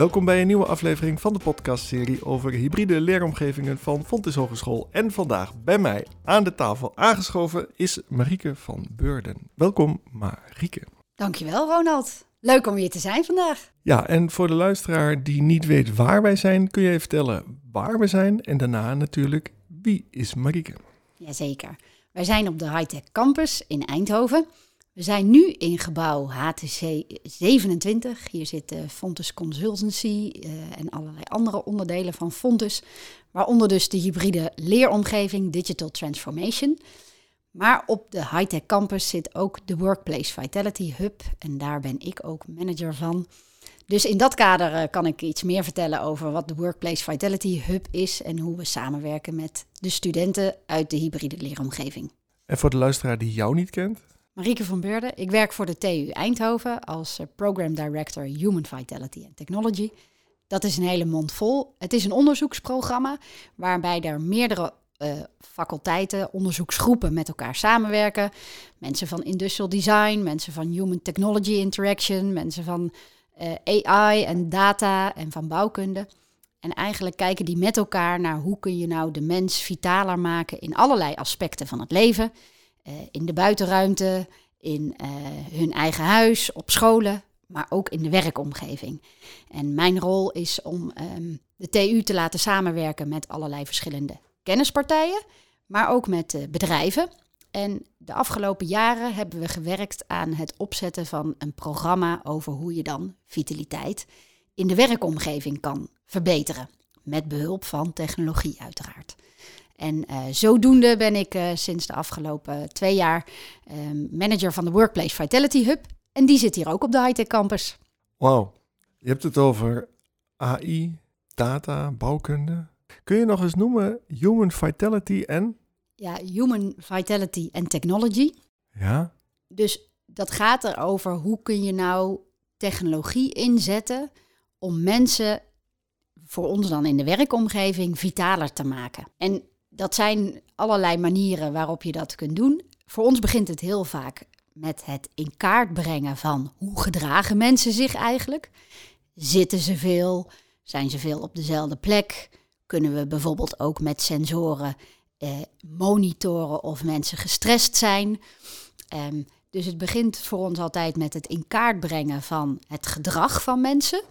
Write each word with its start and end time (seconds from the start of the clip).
Welkom 0.00 0.24
bij 0.24 0.40
een 0.40 0.46
nieuwe 0.46 0.66
aflevering 0.66 1.20
van 1.20 1.32
de 1.32 1.38
podcastserie 1.38 2.24
over 2.24 2.52
hybride 2.52 3.00
leeromgevingen 3.00 3.78
van 3.78 4.04
Fontys 4.04 4.34
Hogeschool. 4.34 4.88
En 4.90 5.10
vandaag 5.10 5.62
bij 5.64 5.78
mij 5.78 6.06
aan 6.24 6.44
de 6.44 6.54
tafel 6.54 6.96
aangeschoven 6.96 7.66
is 7.76 8.00
Marieke 8.08 8.54
van 8.54 8.86
Beurden. 8.90 9.36
Welkom 9.54 10.00
Marieke. 10.10 10.82
Dankjewel 11.14 11.68
Ronald. 11.68 12.26
Leuk 12.40 12.66
om 12.66 12.74
hier 12.74 12.90
te 12.90 12.98
zijn 12.98 13.24
vandaag. 13.24 13.70
Ja, 13.82 14.06
en 14.06 14.30
voor 14.30 14.46
de 14.46 14.54
luisteraar 14.54 15.22
die 15.22 15.42
niet 15.42 15.66
weet 15.66 15.94
waar 15.94 16.22
wij 16.22 16.36
zijn, 16.36 16.70
kun 16.70 16.82
je 16.82 16.88
even 16.88 17.00
vertellen 17.00 17.60
waar 17.72 17.98
we 17.98 18.06
zijn 18.06 18.40
en 18.40 18.56
daarna 18.56 18.94
natuurlijk 18.94 19.52
wie 19.82 20.06
is 20.10 20.34
Marieke? 20.34 20.74
Jazeker. 21.14 21.76
Wij 22.12 22.24
zijn 22.24 22.48
op 22.48 22.58
de 22.58 22.70
Hightech 22.70 23.12
Campus 23.12 23.64
in 23.66 23.84
Eindhoven. 23.84 24.46
We 24.92 25.02
zijn 25.02 25.30
nu 25.30 25.50
in 25.50 25.78
gebouw 25.78 26.26
HTC 26.26 27.02
27. 27.22 28.30
Hier 28.30 28.46
zit 28.46 28.74
Fontus 28.88 29.34
Consultancy 29.34 30.06
uh, 30.32 30.50
en 30.78 30.88
allerlei 30.88 31.22
andere 31.24 31.64
onderdelen 31.64 32.14
van 32.14 32.32
Fontus. 32.32 32.82
Waaronder 33.30 33.68
dus 33.68 33.88
de 33.88 33.96
hybride 33.96 34.52
leeromgeving 34.54 35.52
Digital 35.52 35.90
Transformation. 35.90 36.78
Maar 37.50 37.82
op 37.86 38.06
de 38.10 38.28
Hightech 38.28 38.66
Campus 38.66 39.08
zit 39.08 39.34
ook 39.34 39.58
de 39.64 39.76
Workplace 39.76 40.32
Vitality 40.32 40.92
Hub. 40.96 41.22
En 41.38 41.58
daar 41.58 41.80
ben 41.80 41.96
ik 41.98 42.26
ook 42.26 42.44
manager 42.46 42.94
van. 42.94 43.26
Dus 43.86 44.04
in 44.04 44.16
dat 44.16 44.34
kader 44.34 44.72
uh, 44.72 44.82
kan 44.90 45.06
ik 45.06 45.22
iets 45.22 45.42
meer 45.42 45.64
vertellen 45.64 46.02
over 46.02 46.32
wat 46.32 46.48
de 46.48 46.54
Workplace 46.54 47.04
Vitality 47.04 47.60
Hub 47.60 47.86
is 47.90 48.22
en 48.22 48.38
hoe 48.38 48.56
we 48.56 48.64
samenwerken 48.64 49.34
met 49.34 49.66
de 49.72 49.88
studenten 49.88 50.54
uit 50.66 50.90
de 50.90 50.96
hybride 50.96 51.36
leeromgeving. 51.36 52.12
En 52.46 52.58
voor 52.58 52.70
de 52.70 52.76
luisteraar 52.76 53.18
die 53.18 53.32
jou 53.32 53.54
niet 53.54 53.70
kent? 53.70 53.98
Marieke 54.32 54.64
van 54.64 54.80
Beurden. 54.80 55.16
Ik 55.16 55.30
werk 55.30 55.52
voor 55.52 55.66
de 55.66 55.78
TU 55.78 56.08
Eindhoven 56.08 56.80
als 56.80 57.20
uh, 57.20 57.26
Program 57.36 57.74
Director 57.74 58.22
Human 58.22 58.66
Vitality 58.66 59.24
and 59.24 59.36
Technology. 59.36 59.90
Dat 60.46 60.64
is 60.64 60.76
een 60.76 60.86
hele 60.86 61.04
mond 61.04 61.32
vol. 61.32 61.74
Het 61.78 61.92
is 61.92 62.04
een 62.04 62.12
onderzoeksprogramma 62.12 63.18
waarbij 63.54 64.00
er 64.00 64.20
meerdere 64.20 64.72
uh, 64.98 65.12
faculteiten, 65.38 66.32
onderzoeksgroepen 66.32 67.12
met 67.12 67.28
elkaar 67.28 67.54
samenwerken. 67.54 68.30
Mensen 68.78 69.06
van 69.06 69.22
Industrial 69.22 69.68
Design, 69.68 70.22
mensen 70.22 70.52
van 70.52 70.68
Human 70.68 71.02
Technology 71.02 71.52
Interaction, 71.52 72.32
mensen 72.32 72.64
van 72.64 72.92
uh, 73.40 73.82
AI 73.82 74.24
en 74.24 74.48
data 74.48 75.14
en 75.14 75.32
van 75.32 75.48
bouwkunde. 75.48 76.06
En 76.60 76.72
eigenlijk 76.72 77.16
kijken 77.16 77.44
die 77.44 77.56
met 77.56 77.76
elkaar 77.76 78.20
naar 78.20 78.38
hoe 78.38 78.58
kun 78.58 78.78
je 78.78 78.86
nou 78.86 79.10
de 79.10 79.20
mens 79.20 79.62
vitaler 79.62 80.18
maken 80.18 80.60
in 80.60 80.74
allerlei 80.74 81.14
aspecten 81.14 81.66
van 81.66 81.80
het 81.80 81.90
leven. 81.90 82.32
Uh, 82.90 82.96
in 83.10 83.26
de 83.26 83.32
buitenruimte, 83.32 84.26
in 84.58 84.96
uh, 85.02 85.08
hun 85.58 85.72
eigen 85.72 86.04
huis, 86.04 86.52
op 86.52 86.70
scholen, 86.70 87.22
maar 87.46 87.66
ook 87.68 87.88
in 87.88 88.02
de 88.02 88.10
werkomgeving. 88.10 89.02
En 89.50 89.74
mijn 89.74 90.00
rol 90.00 90.30
is 90.30 90.62
om 90.62 90.92
um, 91.16 91.40
de 91.56 91.68
TU 91.68 92.02
te 92.02 92.14
laten 92.14 92.38
samenwerken 92.38 93.08
met 93.08 93.28
allerlei 93.28 93.66
verschillende 93.66 94.18
kennispartijen, 94.42 95.22
maar 95.66 95.88
ook 95.88 96.06
met 96.06 96.46
bedrijven. 96.50 97.08
En 97.50 97.86
de 97.96 98.14
afgelopen 98.14 98.66
jaren 98.66 99.14
hebben 99.14 99.40
we 99.40 99.48
gewerkt 99.48 100.04
aan 100.06 100.32
het 100.32 100.54
opzetten 100.56 101.06
van 101.06 101.34
een 101.38 101.54
programma 101.54 102.20
over 102.22 102.52
hoe 102.52 102.74
je 102.74 102.82
dan 102.82 103.14
vitaliteit 103.26 104.06
in 104.54 104.66
de 104.66 104.74
werkomgeving 104.74 105.60
kan 105.60 105.88
verbeteren. 106.06 106.68
Met 107.02 107.28
behulp 107.28 107.64
van 107.64 107.92
technologie 107.92 108.60
uiteraard. 108.60 109.16
En 109.80 110.04
uh, 110.10 110.24
zodoende 110.30 110.96
ben 110.96 111.14
ik 111.14 111.34
uh, 111.34 111.50
sinds 111.54 111.86
de 111.86 111.92
afgelopen 111.92 112.72
twee 112.72 112.94
jaar 112.94 113.26
uh, 113.70 113.76
manager 114.10 114.52
van 114.52 114.64
de 114.64 114.70
Workplace 114.70 115.14
Vitality 115.14 115.64
Hub. 115.64 115.84
En 116.12 116.26
die 116.26 116.38
zit 116.38 116.54
hier 116.54 116.68
ook 116.68 116.84
op 116.84 116.92
de 116.92 117.00
Hightech 117.00 117.26
Campus. 117.26 117.78
Wauw, 118.16 118.52
je 118.98 119.08
hebt 119.08 119.22
het 119.22 119.38
over 119.38 119.88
AI, 120.36 120.96
data, 121.34 121.90
bouwkunde. 121.90 122.66
Kun 123.04 123.16
je 123.16 123.24
nog 123.24 123.42
eens 123.42 123.54
noemen 123.54 124.00
Human 124.06 124.50
Vitality 124.50 125.22
en? 125.26 125.56
Ja, 125.94 126.16
Human 126.24 126.74
Vitality 126.76 127.48
en 127.52 127.66
Technology. 127.66 128.30
Ja. 128.78 129.12
Dus 129.48 129.90
dat 130.06 130.30
gaat 130.30 130.64
erover 130.64 131.12
hoe 131.12 131.42
kun 131.42 131.62
je 131.62 131.72
nou 131.72 132.18
technologie 132.56 133.32
inzetten 133.32 134.10
om 134.58 134.82
mensen, 134.82 135.42
voor 136.24 136.46
ons 136.46 136.68
dan 136.68 136.86
in 136.86 136.96
de 136.96 137.04
werkomgeving, 137.04 137.98
vitaler 137.98 138.52
te 138.52 138.64
maken. 138.64 139.04
En 139.16 139.42
dat 139.70 139.94
zijn 139.94 140.40
allerlei 140.54 140.96
manieren 140.96 141.52
waarop 141.52 141.82
je 141.82 141.92
dat 141.92 142.14
kunt 142.14 142.36
doen. 142.36 142.62
Voor 142.86 143.04
ons 143.04 143.18
begint 143.18 143.48
het 143.48 143.60
heel 143.60 143.84
vaak 143.84 144.24
met 144.52 144.84
het 144.84 145.08
in 145.14 145.36
kaart 145.36 145.72
brengen 145.72 146.16
van 146.16 146.52
hoe 146.56 146.80
gedragen 146.80 147.36
mensen 147.36 147.72
zich 147.72 147.94
eigenlijk. 147.94 148.50
Zitten 149.14 149.58
ze 149.58 149.76
veel? 149.76 150.30
Zijn 150.62 150.90
ze 150.90 150.98
veel 150.98 151.20
op 151.20 151.34
dezelfde 151.34 151.76
plek? 151.76 152.28
Kunnen 152.66 152.94
we 152.94 153.06
bijvoorbeeld 153.06 153.60
ook 153.60 153.80
met 153.80 154.00
sensoren 154.02 154.76
eh, 155.18 155.30
monitoren 155.66 156.62
of 156.62 156.84
mensen 156.84 157.18
gestrest 157.18 157.76
zijn? 157.76 158.20
Um, 158.94 159.26
dus 159.50 159.66
het 159.66 159.78
begint 159.78 160.18
voor 160.18 160.38
ons 160.38 160.58
altijd 160.58 160.96
met 160.96 161.12
het 161.12 161.26
in 161.26 161.44
kaart 161.48 161.80
brengen 161.80 162.22
van 162.22 162.60
het 162.66 162.86
gedrag 162.86 163.42
van 163.42 163.60
mensen. 163.60 164.02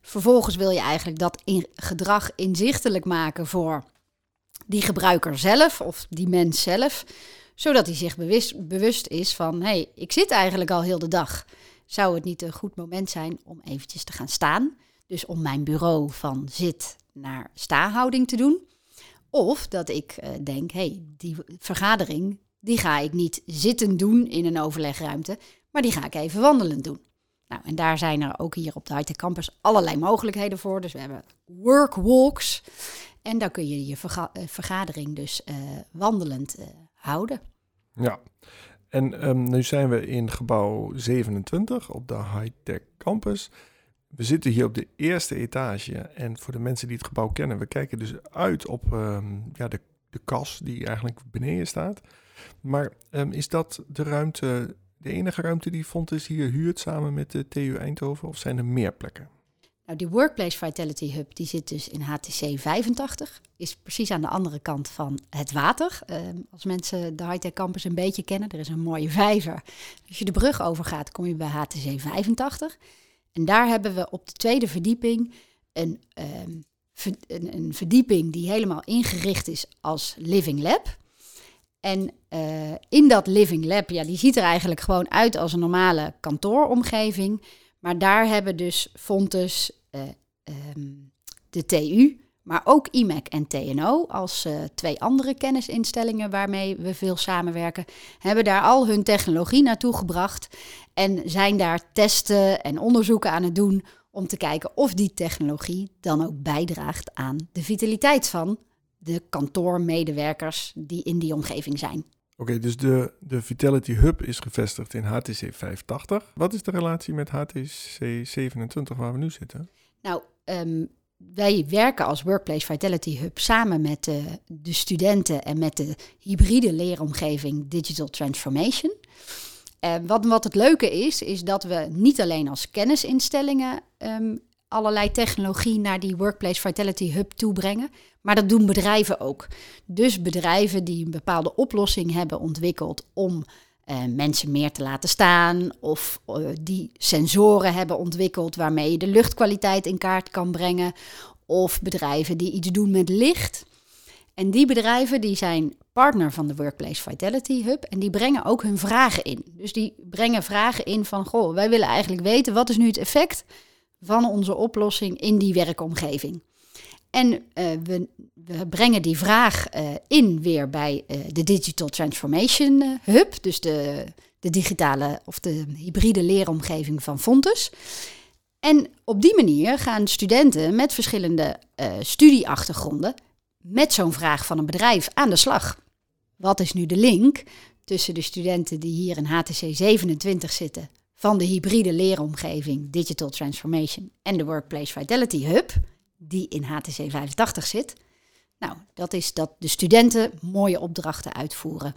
Vervolgens 0.00 0.56
wil 0.56 0.70
je 0.70 0.80
eigenlijk 0.80 1.18
dat 1.18 1.42
in 1.44 1.66
gedrag 1.74 2.30
inzichtelijk 2.34 3.04
maken 3.04 3.46
voor 3.46 3.84
die 4.66 4.82
gebruiker 4.82 5.38
zelf 5.38 5.80
of 5.80 6.06
die 6.08 6.28
mens 6.28 6.62
zelf, 6.62 7.04
zodat 7.54 7.86
hij 7.86 7.94
zich 7.94 8.16
bewust, 8.16 8.68
bewust 8.68 9.06
is 9.06 9.34
van, 9.34 9.60
hé, 9.62 9.68
hey, 9.68 9.88
ik 9.94 10.12
zit 10.12 10.30
eigenlijk 10.30 10.70
al 10.70 10.82
heel 10.82 10.98
de 10.98 11.08
dag. 11.08 11.44
Zou 11.86 12.14
het 12.14 12.24
niet 12.24 12.42
een 12.42 12.52
goed 12.52 12.76
moment 12.76 13.10
zijn 13.10 13.38
om 13.44 13.60
eventjes 13.64 14.04
te 14.04 14.12
gaan 14.12 14.28
staan? 14.28 14.76
Dus 15.06 15.26
om 15.26 15.42
mijn 15.42 15.64
bureau 15.64 16.10
van 16.10 16.48
zit 16.52 16.96
naar 17.12 17.50
staanhouding 17.54 18.28
te 18.28 18.36
doen. 18.36 18.58
Of 19.30 19.68
dat 19.68 19.88
ik 19.88 20.16
uh, 20.22 20.30
denk, 20.42 20.70
hé, 20.70 20.78
hey, 20.78 21.02
die 21.16 21.36
vergadering, 21.58 22.38
die 22.60 22.78
ga 22.78 22.98
ik 22.98 23.12
niet 23.12 23.42
zitten 23.46 23.96
doen 23.96 24.26
in 24.26 24.44
een 24.44 24.60
overlegruimte, 24.60 25.38
maar 25.70 25.82
die 25.82 25.92
ga 25.92 26.04
ik 26.04 26.14
even 26.14 26.40
wandelend 26.40 26.84
doen. 26.84 27.00
Nou, 27.50 27.62
en 27.64 27.74
daar 27.74 27.98
zijn 27.98 28.22
er 28.22 28.38
ook 28.38 28.54
hier 28.54 28.74
op 28.74 28.86
de 28.86 28.94
Hightech 28.94 29.16
Campus 29.16 29.58
allerlei 29.60 29.96
mogelijkheden 29.96 30.58
voor. 30.58 30.80
Dus 30.80 30.92
we 30.92 30.98
hebben 30.98 31.24
workwalks. 31.44 32.62
En 33.22 33.38
daar 33.38 33.50
kun 33.50 33.68
je 33.68 33.86
je 33.86 33.96
verga 33.96 34.30
vergadering 34.46 35.16
dus 35.16 35.42
uh, 35.44 35.56
wandelend 35.90 36.58
uh, 36.58 36.66
houden. 36.94 37.40
Ja, 37.94 38.20
en 38.88 39.28
um, 39.28 39.50
nu 39.50 39.62
zijn 39.62 39.88
we 39.88 40.06
in 40.06 40.30
gebouw 40.30 40.92
27 40.94 41.90
op 41.90 42.08
de 42.08 42.16
Hightech 42.16 42.80
Campus. 42.98 43.50
We 44.08 44.22
zitten 44.22 44.50
hier 44.50 44.64
op 44.64 44.74
de 44.74 44.88
eerste 44.96 45.34
etage. 45.34 45.98
En 45.98 46.38
voor 46.38 46.52
de 46.52 46.58
mensen 46.58 46.88
die 46.88 46.96
het 46.96 47.06
gebouw 47.06 47.28
kennen, 47.28 47.58
we 47.58 47.66
kijken 47.66 47.98
dus 47.98 48.22
uit 48.22 48.66
op 48.66 48.92
um, 48.92 49.50
ja, 49.52 49.68
de, 49.68 49.80
de 50.10 50.20
kas 50.24 50.60
die 50.64 50.86
eigenlijk 50.86 51.20
beneden 51.30 51.66
staat. 51.66 52.00
Maar 52.60 52.92
um, 53.10 53.32
is 53.32 53.48
dat 53.48 53.84
de 53.86 54.02
ruimte, 54.02 54.76
de 55.02 55.10
enige 55.10 55.40
ruimte 55.40 55.70
die 55.70 55.84
Fontes 55.84 56.26
hier 56.26 56.50
huurt 56.50 56.78
samen 56.78 57.14
met 57.14 57.30
de 57.30 57.48
TU 57.48 57.76
Eindhoven? 57.76 58.28
Of 58.28 58.38
zijn 58.38 58.58
er 58.58 58.64
meer 58.64 58.92
plekken? 58.92 59.28
Nou, 59.90 60.02
die 60.02 60.08
Workplace 60.08 60.58
Vitality 60.58 61.12
Hub 61.12 61.34
die 61.34 61.46
zit 61.46 61.68
dus 61.68 61.88
in 61.88 62.00
HTC 62.00 62.58
85. 62.58 63.40
Is 63.56 63.76
precies 63.76 64.10
aan 64.10 64.20
de 64.20 64.28
andere 64.28 64.58
kant 64.58 64.88
van 64.88 65.20
het 65.30 65.52
water. 65.52 65.98
Uh, 66.06 66.16
als 66.50 66.64
mensen 66.64 67.16
de 67.16 67.24
Hightech 67.24 67.52
Campus 67.52 67.84
een 67.84 67.94
beetje 67.94 68.22
kennen, 68.22 68.48
er 68.48 68.58
is 68.58 68.68
een 68.68 68.80
mooie 68.80 69.10
vijver. 69.10 69.62
Als 70.08 70.18
je 70.18 70.24
de 70.24 70.32
brug 70.32 70.62
overgaat, 70.62 71.10
kom 71.10 71.26
je 71.26 71.34
bij 71.34 71.46
HTC 71.46 72.00
85. 72.00 72.78
En 73.32 73.44
daar 73.44 73.66
hebben 73.66 73.94
we 73.94 74.10
op 74.10 74.26
de 74.26 74.32
tweede 74.32 74.68
verdieping 74.68 75.34
een, 75.72 76.02
ver, 76.92 77.14
een, 77.26 77.54
een, 77.54 77.74
verdieping 77.74 78.32
die 78.32 78.50
helemaal 78.50 78.82
ingericht 78.84 79.48
is 79.48 79.66
als 79.80 80.14
Living 80.18 80.60
Lab. 80.60 80.96
En 81.80 82.10
uh, 82.30 82.74
in 82.88 83.08
dat 83.08 83.26
Living 83.26 83.64
Lab, 83.64 83.90
ja, 83.90 84.04
die 84.04 84.18
ziet 84.18 84.36
er 84.36 84.42
eigenlijk 84.42 84.80
gewoon 84.80 85.10
uit 85.10 85.36
als 85.36 85.52
een 85.52 85.60
normale 85.60 86.14
kantooromgeving. 86.20 87.42
Maar 87.78 87.98
daar 87.98 88.26
hebben 88.26 88.56
dus 88.56 88.88
Fontes, 88.94 89.72
uh, 89.90 90.00
um, 90.76 91.12
de 91.50 91.64
TU, 91.64 92.20
maar 92.42 92.60
ook 92.64 92.88
IMEC 92.90 93.28
en 93.28 93.46
TNO 93.46 94.06
als 94.08 94.46
uh, 94.46 94.52
twee 94.74 95.00
andere 95.00 95.34
kennisinstellingen 95.34 96.30
waarmee 96.30 96.76
we 96.76 96.94
veel 96.94 97.16
samenwerken, 97.16 97.84
hebben 98.18 98.44
daar 98.44 98.62
al 98.62 98.86
hun 98.86 99.02
technologie 99.02 99.62
naartoe 99.62 99.96
gebracht 99.96 100.56
en 100.94 101.22
zijn 101.24 101.56
daar 101.56 101.92
testen 101.92 102.62
en 102.62 102.78
onderzoeken 102.78 103.30
aan 103.30 103.42
het 103.42 103.54
doen 103.54 103.84
om 104.10 104.26
te 104.26 104.36
kijken 104.36 104.70
of 104.76 104.94
die 104.94 105.14
technologie 105.14 105.90
dan 106.00 106.26
ook 106.26 106.42
bijdraagt 106.42 107.14
aan 107.14 107.48
de 107.52 107.62
vitaliteit 107.62 108.28
van 108.28 108.58
de 109.02 109.22
kantoormedewerkers 109.28 110.72
die 110.74 111.02
in 111.02 111.18
die 111.18 111.34
omgeving 111.34 111.78
zijn. 111.78 111.98
Oké, 111.98 112.50
okay, 112.50 112.58
dus 112.58 112.76
de, 112.76 113.12
de 113.18 113.42
Vitality 113.42 113.92
Hub 113.92 114.22
is 114.22 114.38
gevestigd 114.38 114.94
in 114.94 115.02
HTC 115.02 115.54
580. 115.54 116.32
Wat 116.34 116.52
is 116.52 116.62
de 116.62 116.70
relatie 116.70 117.14
met 117.14 117.28
HTC 117.28 118.26
27 118.26 118.96
waar 118.96 119.12
we 119.12 119.18
nu 119.18 119.30
zitten? 119.30 119.70
Nou, 120.02 120.22
um, 120.44 120.88
wij 121.16 121.64
werken 121.68 122.06
als 122.06 122.22
Workplace 122.22 122.66
Vitality 122.66 123.18
Hub 123.18 123.38
samen 123.38 123.80
met 123.80 124.04
de, 124.04 124.22
de 124.46 124.72
studenten 124.72 125.42
en 125.42 125.58
met 125.58 125.76
de 125.76 125.96
hybride 126.18 126.72
leeromgeving 126.72 127.68
Digital 127.68 128.08
Transformation. 128.08 128.92
Uh, 129.80 129.94
wat, 130.06 130.24
wat 130.24 130.44
het 130.44 130.54
leuke 130.54 130.90
is, 130.90 131.22
is 131.22 131.42
dat 131.42 131.62
we 131.62 131.88
niet 131.90 132.20
alleen 132.20 132.48
als 132.48 132.70
kennisinstellingen 132.70 133.80
um, 133.98 134.40
allerlei 134.70 135.10
technologie 135.10 135.78
naar 135.78 136.00
die 136.00 136.16
Workplace 136.16 136.60
Vitality 136.60 137.12
Hub 137.12 137.30
toe 137.30 137.52
brengen. 137.52 137.90
Maar 138.20 138.34
dat 138.34 138.48
doen 138.48 138.66
bedrijven 138.66 139.20
ook. 139.20 139.46
Dus 139.84 140.22
bedrijven 140.22 140.84
die 140.84 141.04
een 141.04 141.10
bepaalde 141.10 141.54
oplossing 141.54 142.12
hebben 142.12 142.40
ontwikkeld 142.40 143.06
om 143.12 143.44
uh, 143.86 143.96
mensen 144.08 144.50
meer 144.50 144.72
te 144.72 144.82
laten 144.82 145.08
staan, 145.08 145.70
of 145.80 146.20
uh, 146.26 146.48
die 146.60 146.90
sensoren 146.94 147.74
hebben 147.74 147.98
ontwikkeld 147.98 148.56
waarmee 148.56 148.90
je 148.90 148.98
de 148.98 149.06
luchtkwaliteit 149.06 149.86
in 149.86 149.98
kaart 149.98 150.30
kan 150.30 150.50
brengen, 150.50 150.92
of 151.46 151.82
bedrijven 151.82 152.38
die 152.38 152.52
iets 152.52 152.68
doen 152.68 152.90
met 152.90 153.08
licht. 153.08 153.64
En 154.34 154.50
die 154.50 154.66
bedrijven 154.66 155.20
die 155.20 155.36
zijn 155.36 155.74
partner 155.92 156.32
van 156.32 156.46
de 156.46 156.54
Workplace 156.54 157.02
Vitality 157.02 157.62
Hub 157.62 157.84
en 157.84 157.98
die 157.98 158.10
brengen 158.10 158.44
ook 158.44 158.62
hun 158.62 158.78
vragen 158.78 159.22
in. 159.22 159.44
Dus 159.44 159.72
die 159.72 159.94
brengen 160.10 160.42
vragen 160.42 160.84
in 160.84 161.04
van, 161.04 161.26
goh, 161.26 161.54
wij 161.54 161.70
willen 161.70 161.88
eigenlijk 161.88 162.22
weten 162.22 162.54
wat 162.54 162.70
is 162.70 162.76
nu 162.76 162.86
het 162.86 162.98
effect 162.98 163.44
van 164.00 164.24
onze 164.24 164.54
oplossing 164.54 165.20
in 165.20 165.38
die 165.38 165.54
werkomgeving. 165.54 166.42
En 167.10 167.32
uh, 167.32 167.40
we, 167.84 168.08
we, 168.34 168.66
brengen 168.66 169.02
die 169.02 169.18
vraag 169.18 169.74
uh, 169.74 169.80
in 170.06 170.42
weer 170.42 170.70
bij 170.70 171.04
uh, 171.06 171.16
de 171.28 171.42
Digital 171.42 171.88
Transformation 171.88 173.00
Hub, 173.02 173.34
dus 173.40 173.60
de, 173.60 174.04
de 174.38 174.50
digitale 174.50 175.20
of 175.24 175.38
de 175.38 175.64
hybride 175.76 176.22
leeromgeving 176.22 177.02
van 177.02 177.18
Fontes. 177.18 177.70
En 178.60 178.86
op 179.04 179.22
die 179.22 179.34
manier 179.34 179.78
gaan 179.78 180.06
studenten 180.06 180.74
met 180.74 180.92
verschillende 180.92 181.56
studieachtergronden 182.00 183.14
met 183.58 183.92
zo'n 183.92 184.12
vraag 184.12 184.46
van 184.46 184.58
een 184.58 184.66
bedrijf 184.66 185.08
aan 185.14 185.30
de 185.30 185.36
slag. 185.36 185.80
Wat 186.36 186.60
is 186.60 186.72
nu 186.72 186.86
de 186.86 186.96
link 186.96 187.42
tussen 187.84 188.14
de 188.14 188.22
studenten 188.22 188.80
die 188.80 188.92
hier 188.92 189.16
in 189.16 189.24
HTC 189.24 189.68
27 189.70 190.52
zitten 190.52 190.90
van 191.20 191.38
de 191.38 191.44
hybride 191.44 191.92
leeromgeving 191.92 192.92
Digital 192.92 193.28
Transformation 193.28 194.12
en 194.22 194.36
de 194.36 194.44
Workplace 194.44 194.92
Vitality 194.92 195.44
Hub, 195.44 195.70
die 196.16 196.48
in 196.48 196.62
HTC 196.62 197.10
85 197.10 197.66
zit? 197.66 197.94
Nou, 198.58 198.76
dat 198.94 199.12
is 199.12 199.32
dat 199.32 199.56
de 199.58 199.68
studenten 199.68 200.30
mooie 200.40 200.80
opdrachten 200.80 201.34
uitvoeren 201.34 201.94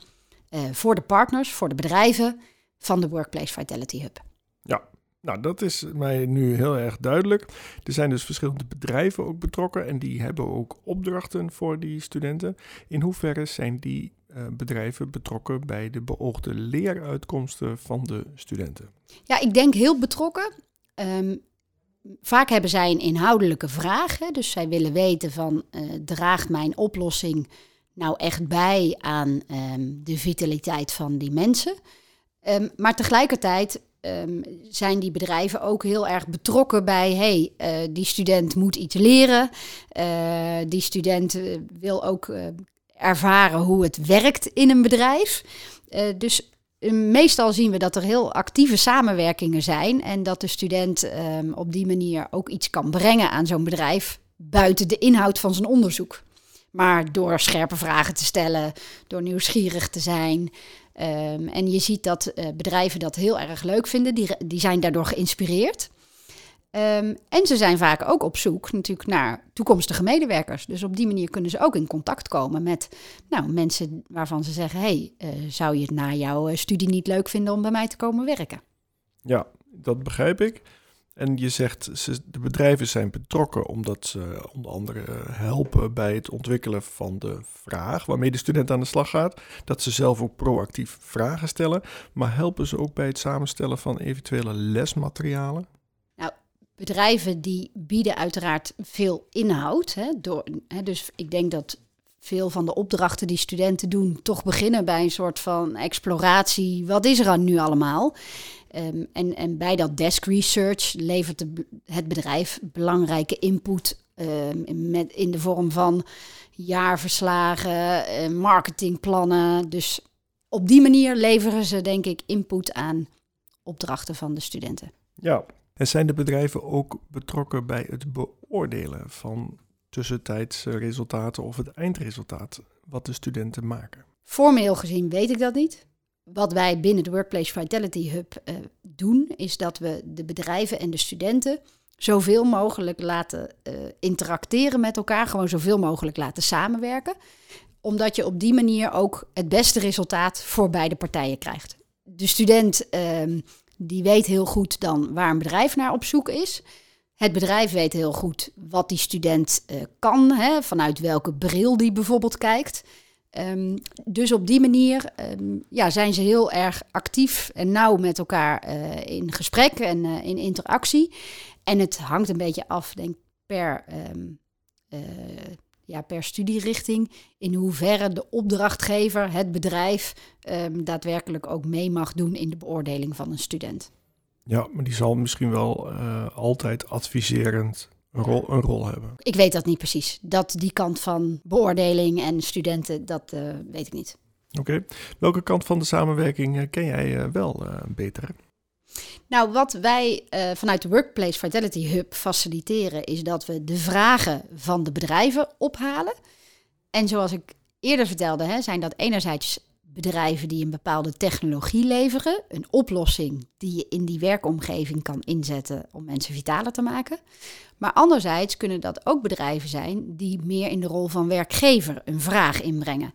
uh, 0.50 0.62
voor 0.72 0.96
de 0.96 1.02
partners, 1.02 1.52
voor 1.52 1.70
de 1.70 1.75
bedrijven 1.75 2.42
van 2.80 3.02
de 3.02 3.10
Workplace 3.10 3.54
Vitality 3.54 4.02
Hub. 4.02 4.24
Ja, 4.62 4.81
nou, 5.22 5.40
dat 5.40 5.62
is 5.62 5.86
mij 5.94 6.25
nu 6.25 6.56
heel 6.56 6.78
erg 6.78 6.98
duidelijk. 6.98 7.46
Er 7.84 7.94
zijn 7.94 8.10
dus 8.10 8.24
verschillende 8.24 8.66
bedrijven 8.66 9.25
ook 9.25 9.40
betrokken 9.40 9.88
en 9.88 10.00
die 10.00 10.22
hebben 10.22 10.48
ook 10.48 10.78
opdrachten 10.84 11.52
voor 11.52 11.80
die 11.80 12.00
studenten. 12.00 12.56
In 12.88 13.02
hoeverre 13.02 13.46
zijn 13.46 13.80
die 13.80 14.14
bedrijven 14.52 15.10
betrokken 15.10 15.66
bij 15.66 15.90
de 15.90 16.02
beoogde 16.02 16.54
leeruitkomsten 16.54 17.78
van 17.78 18.04
de 18.04 18.24
studenten? 18.36 18.90
Ja, 19.24 19.40
ik 19.40 19.54
denk 19.54 19.74
heel 19.74 20.00
betrokken. 20.00 20.54
Um, 20.96 21.42
vaak 22.22 22.50
hebben 22.50 22.70
zij 22.70 22.92
een 22.92 23.00
inhoudelijke 23.00 23.68
vraag. 23.68 24.18
Dus 24.18 24.52
zij 24.52 24.68
willen 24.68 24.94
weten 24.94 25.32
van, 25.32 25.64
uh, 25.72 25.82
draagt 26.06 26.50
mijn 26.50 26.78
oplossing 26.78 27.48
nou 27.94 28.16
echt 28.18 28.48
bij 28.48 28.96
aan 29.00 29.42
um, 29.52 30.04
de 30.04 30.18
vitaliteit 30.18 30.92
van 30.92 31.18
die 31.18 31.32
mensen? 31.32 31.76
Um, 32.48 32.72
maar 32.76 32.96
tegelijkertijd 32.96 33.82
zijn 34.70 35.00
die 35.00 35.12
bedrijven 35.12 35.62
ook 35.62 35.84
heel 35.84 36.08
erg 36.08 36.28
betrokken 36.28 36.86
bij, 36.86 37.14
hey, 37.14 37.52
uh, 37.58 37.88
die 37.92 38.06
student 38.06 38.56
moet 38.56 38.76
iets 38.76 38.96
leren. 38.96 39.50
Die 40.68 40.82
student 40.82 41.40
wil 41.80 42.06
ook 42.06 42.34
ervaren 43.04 43.60
hoe 43.60 43.84
het 43.84 44.06
werkt 44.06 44.46
in 44.46 44.70
een 44.70 44.82
bedrijf. 44.82 45.44
dus 46.18 46.52
meestal 46.92 47.54
zien 47.54 47.72
we 47.72 47.78
dat 47.78 47.96
er 47.96 48.02
heel 48.02 48.34
actieve 48.34 48.76
samenwerkingen 48.76 49.64
zijn 49.64 50.02
en 50.02 50.24
dat 50.24 50.42
de 50.42 50.48
student 50.48 51.04
um, 51.04 51.54
op 51.54 51.72
die 51.72 51.86
manier 51.86 52.28
ook 52.32 52.50
iets 52.50 52.70
kan 52.70 52.92
brengen 52.92 53.30
aan 53.30 53.48
zo'n 53.48 53.64
bedrijf 53.64 54.20
buiten 54.36 54.88
de 54.88 54.98
inhoud 54.98 55.40
van 55.40 55.54
zijn 55.54 55.68
onderzoek. 55.68 56.22
Maar 56.72 57.12
door 57.12 57.40
scherpe 57.40 57.76
vragen 57.76 58.14
te 58.14 58.26
stellen, 58.26 58.74
door 59.08 59.22
nieuwsgierig 59.22 59.90
te 59.90 60.00
zijn, 60.00 60.52
Um, 61.02 61.48
en 61.48 61.72
je 61.72 61.80
ziet 61.80 62.04
dat 62.04 62.32
uh, 62.36 62.46
bedrijven 62.56 63.00
dat 63.00 63.16
heel 63.16 63.40
erg 63.40 63.64
leuk 63.64 63.88
vinden. 63.88 64.16
Die, 64.16 64.30
die 64.46 64.60
zijn 64.60 64.80
daardoor 64.80 65.06
geïnspireerd. 65.06 65.90
Um, 66.75 67.18
en 67.30 67.48
ze 67.48 67.58
zijn 67.58 67.78
vaak 67.78 68.10
ook 68.10 68.24
op 68.24 68.38
zoek 68.38 68.72
natuurlijk 68.72 69.08
naar 69.08 69.44
toekomstige 69.54 70.04
medewerkers. 70.04 70.66
Dus 70.66 70.84
op 70.84 70.96
die 70.96 71.08
manier 71.08 71.30
kunnen 71.30 71.52
ze 71.52 71.60
ook 71.60 71.75
in 71.75 71.88
contact 71.88 72.28
komen 72.28 72.64
met 72.64 72.90
nou, 73.30 73.52
mensen 73.52 74.04
waarvan 74.08 74.44
ze 74.44 74.52
zeggen: 74.52 74.80
hey, 74.80 75.14
uh, 75.18 75.30
zou 75.50 75.75
je 75.75 75.81
het 75.81 75.92
na 75.92 76.14
jouw 76.14 76.48
eh, 76.48 76.56
studie 76.56 76.90
niet 76.90 77.08
leuk 77.08 77.30
vinden 77.30 77.54
om 77.54 77.62
bij 77.62 77.72
mij 77.72 77.88
te 77.88 77.96
komen 77.96 78.25
werken? 78.25 78.62
Ja, 79.22 79.48
dat 79.72 80.04
begrijp 80.04 80.42
ik. 80.42 80.62
En 81.14 81.38
je 81.38 81.50
zegt, 81.50 81.90
ze, 81.94 82.20
de 82.25 82.40
bedrijven 82.40 82.88
zijn 82.88 83.10
betrokken 83.10 83.68
omdat 83.68 84.06
ze 84.06 84.50
onder 84.54 84.72
andere 84.72 85.04
helpen 85.31 85.94
bij 85.94 86.16
het 86.16 86.30
ontwikkelen 86.30 86.81
van 86.81 87.20
de 87.20 87.40
vraag 87.42 88.06
waarmee 88.06 88.31
de 88.31 88.38
student 88.38 88.72
aan 88.72 88.80
de 88.80 88.86
slag 88.86 89.10
gaat. 89.10 89.42
Dat 89.66 89.81
ze 89.81 89.92
zelf 89.92 90.22
ook 90.22 90.36
proactief 90.36 90.98
vragen 91.02 91.48
stellen, 91.48 91.81
maar 92.14 92.36
helpen 92.36 92.68
ze 92.68 92.78
ook 92.78 92.94
bij 92.94 93.08
het 93.08 93.18
samenstellen 93.18 93.78
van 93.78 93.98
eventuele 93.98 94.54
lesmaterialen? 94.54 95.68
Bedrijven 96.86 97.42
die 97.42 97.72
bieden 97.74 98.16
uiteraard 98.16 98.74
veel 98.78 99.28
inhoud. 99.30 99.94
Hè, 99.94 100.12
door, 100.18 100.44
hè, 100.68 100.84
dus 100.84 101.10
ik 101.16 101.32
denk 101.32 101.52
dat 101.52 101.78
veel 102.20 102.50
van 102.50 102.66
de 102.66 102.76
opdrachten 102.76 103.28
die 103.28 103.38
studenten 103.38 103.90
doen 103.90 104.20
toch 104.22 104.44
beginnen 104.44 104.86
bij 104.86 105.04
een 105.04 105.12
soort 105.12 105.40
van 105.40 105.76
exploratie. 105.76 106.86
Wat 106.86 107.06
is 107.06 107.20
er 107.20 107.28
aan 107.28 107.44
nu 107.44 107.58
allemaal? 107.58 108.16
Um, 108.76 109.08
en, 109.14 109.36
en 109.36 109.58
bij 109.58 109.76
dat 109.76 109.98
desk 109.98 110.26
research 110.26 110.94
levert 110.94 111.46
het 111.86 112.08
bedrijf 112.08 112.60
belangrijke 112.62 113.40
input 113.40 114.04
um, 114.16 114.90
met, 114.90 115.14
in 115.14 115.32
de 115.32 115.40
vorm 115.40 115.72
van 115.72 116.06
jaarverslagen, 116.52 118.06
uh, 118.10 118.28
marketingplannen. 118.40 119.70
Dus 119.70 120.00
op 120.50 120.68
die 120.68 120.82
manier 120.82 121.16
leveren 121.16 121.66
ze, 121.66 121.82
denk 121.82 122.06
ik, 122.06 122.22
input 122.26 122.74
aan 122.74 123.08
opdrachten 123.64 124.16
van 124.16 124.34
de 124.34 124.42
studenten. 124.42 124.92
Ja, 125.14 125.46
zijn 125.86 126.08
de 126.08 126.14
bedrijven 126.14 126.64
ook 126.64 127.00
betrokken 127.08 127.66
bij 127.66 127.86
het 127.90 128.14
beoordelen 128.14 129.10
van 129.10 129.58
tussentijdse 129.90 130.70
resultaten 130.70 131.44
of 131.44 131.58
het 131.58 131.68
eindresultaat 131.68 132.62
wat 132.88 133.06
de 133.06 133.14
studenten 133.14 133.68
maken? 133.68 134.06
Formeel 134.24 134.76
gezien 134.76 135.10
weet 135.10 135.30
ik 135.30 135.40
dat 135.40 135.54
niet. 135.54 135.86
Wat 136.24 136.54
wij 136.54 136.80
binnen 136.80 137.04
de 137.04 137.12
Workplace 137.12 137.52
Vitality 137.52 138.10
Hub 138.10 138.34
uh, 138.46 138.56
doen, 138.82 139.32
is 139.36 139.58
dat 139.58 139.78
we 139.78 140.02
de 140.06 140.25
bedrijven 140.25 140.80
en 140.80 140.90
de 140.90 140.98
studenten 140.98 141.60
zoveel 141.96 142.44
mogelijk 142.44 143.02
laten 143.02 143.50
uh, 143.63 143.74
interacteren 144.00 144.80
met 144.80 144.98
elkaar, 144.98 145.28
gewoon 145.28 145.50
zoveel 145.50 145.80
mogelijk 145.80 146.18
laten 146.18 146.44
samenwerken. 146.44 147.13
Omdat 147.82 148.16
je 148.16 148.25
op 148.25 148.40
die 148.40 148.54
manier 148.54 148.92
ook 148.92 149.30
het 149.34 149.50
beste 149.50 149.80
resultaat 149.80 150.44
voor 150.44 150.70
beide 150.70 150.96
partijen 150.96 151.38
krijgt. 151.38 151.78
De 152.04 152.28
student 152.28 152.86
uh, 152.92 153.42
die 153.77 154.03
weet 154.03 154.25
heel 154.25 154.46
goed 154.46 154.80
dan 154.80 155.13
waar 155.13 155.30
een 155.30 155.38
bedrijf 155.38 155.75
naar 155.75 155.92
op 155.92 156.03
zoek 156.03 156.30
is. 156.30 156.62
Het 157.15 157.32
bedrijf 157.32 157.72
weet 157.72 157.94
heel 157.94 158.13
goed 158.13 158.50
wat 158.56 158.89
die 158.89 158.98
student 158.98 159.63
uh, 159.72 159.82
kan, 160.00 160.32
hè, 160.32 160.62
vanuit 160.62 161.00
welke 161.00 161.34
bril 161.34 161.77
die 161.77 161.92
bijvoorbeeld 161.92 162.38
kijkt. 162.38 162.84
Um, 163.39 163.75
dus 164.06 164.32
op 164.32 164.48
die 164.48 164.60
manier 164.60 165.12
um, 165.39 165.63
ja, 165.70 165.89
zijn 165.89 166.13
ze 166.13 166.22
heel 166.22 166.51
erg 166.51 166.82
actief 166.92 167.50
en 167.53 167.72
nauw 167.72 167.96
met 167.96 168.18
elkaar 168.18 168.68
uh, 168.68 169.06
in 169.06 169.32
gesprek 169.32 169.72
en 169.72 170.03
uh, 170.03 170.24
in 170.24 170.38
interactie. 170.38 171.13
En 171.63 171.80
het 171.80 171.98
hangt 171.98 172.30
een 172.30 172.38
beetje 172.38 172.68
af, 172.68 172.94
denk 172.94 173.15
per, 173.46 173.86
um, 174.13 174.39
ja, 175.86 176.02
per 176.02 176.24
studierichting, 176.24 177.12
in 177.38 177.54
hoeverre 177.54 178.10
de 178.10 178.30
opdrachtgever, 178.30 179.32
het 179.32 179.52
bedrijf, 179.52 180.13
daadwerkelijk 180.72 181.48
ook 181.48 181.66
mee 181.66 181.92
mag 181.92 182.13
doen 182.13 182.36
in 182.36 182.50
de 182.50 182.58
beoordeling 182.58 183.16
van 183.16 183.32
een 183.32 183.40
student. 183.40 183.92
Ja, 184.44 184.68
maar 184.74 184.84
die 184.84 184.94
zal 184.94 185.16
misschien 185.16 185.50
wel 185.50 185.90
altijd 186.30 186.90
adviserend 186.90 187.90
een 188.12 188.24
rol, 188.24 188.50
een 188.50 188.62
rol 188.62 188.88
hebben? 188.88 189.13
Ik 189.18 189.36
weet 189.36 189.52
dat 189.52 189.66
niet 189.66 189.78
precies. 189.78 190.20
Dat 190.22 190.56
die 190.58 190.72
kant 190.72 191.00
van 191.00 191.40
beoordeling 191.44 192.22
en 192.22 192.42
studenten, 192.42 193.06
dat 193.06 193.32
uh, 193.34 193.56
weet 193.72 193.88
ik 193.88 193.94
niet. 193.94 194.18
Oké. 194.52 194.60
Okay. 194.60 194.86
Welke 195.20 195.42
kant 195.42 195.66
van 195.66 195.80
de 195.80 195.86
samenwerking 195.86 196.58
uh, 196.58 196.63
ken 196.70 196.86
jij 196.86 197.18
uh, 197.18 197.25
wel 197.32 197.66
beter? 197.88 198.30
Nou, 199.28 199.52
wat 199.52 199.74
wij 199.74 200.24
vanuit 200.56 200.82
de 200.82 200.88
Workplace 200.88 201.40
Vitality 201.40 201.88
Hub 201.88 202.14
faciliteren, 202.14 203.04
is 203.04 203.24
dat 203.24 203.46
we 203.46 203.64
de 203.64 203.78
vragen 203.78 204.42
van 204.56 204.84
de 204.84 204.92
bedrijven 204.92 205.48
ophalen. 205.58 206.14
En 206.90 207.08
zoals 207.08 207.32
ik 207.32 207.54
eerder 207.80 208.08
vertelde, 208.08 208.44
hè, 208.44 208.62
zijn 208.62 208.80
dat 208.80 208.94
enerzijds 208.98 209.60
bedrijven 209.82 210.48
die 210.48 210.64
een 210.64 210.72
bepaalde 210.72 211.14
technologie 211.14 211.86
leveren, 211.86 212.44
een 212.48 212.66
oplossing 212.70 213.48
die 213.58 213.76
je 213.76 213.86
in 213.90 214.06
die 214.06 214.20
werkomgeving 214.20 215.04
kan 215.04 215.20
inzetten 215.20 215.86
om 215.92 216.06
mensen 216.06 216.34
vitaler 216.34 216.72
te 216.72 216.82
maken. 216.82 217.18
Maar 217.78 217.94
anderzijds 217.94 218.58
kunnen 218.58 218.82
dat 218.82 219.06
ook 219.06 219.22
bedrijven 219.22 219.70
zijn 219.70 220.16
die 220.18 220.40
meer 220.44 220.70
in 220.70 220.80
de 220.80 220.88
rol 220.88 221.08
van 221.08 221.28
werkgever 221.28 222.02
een 222.06 222.20
vraag 222.22 222.62
inbrengen. 222.62 223.14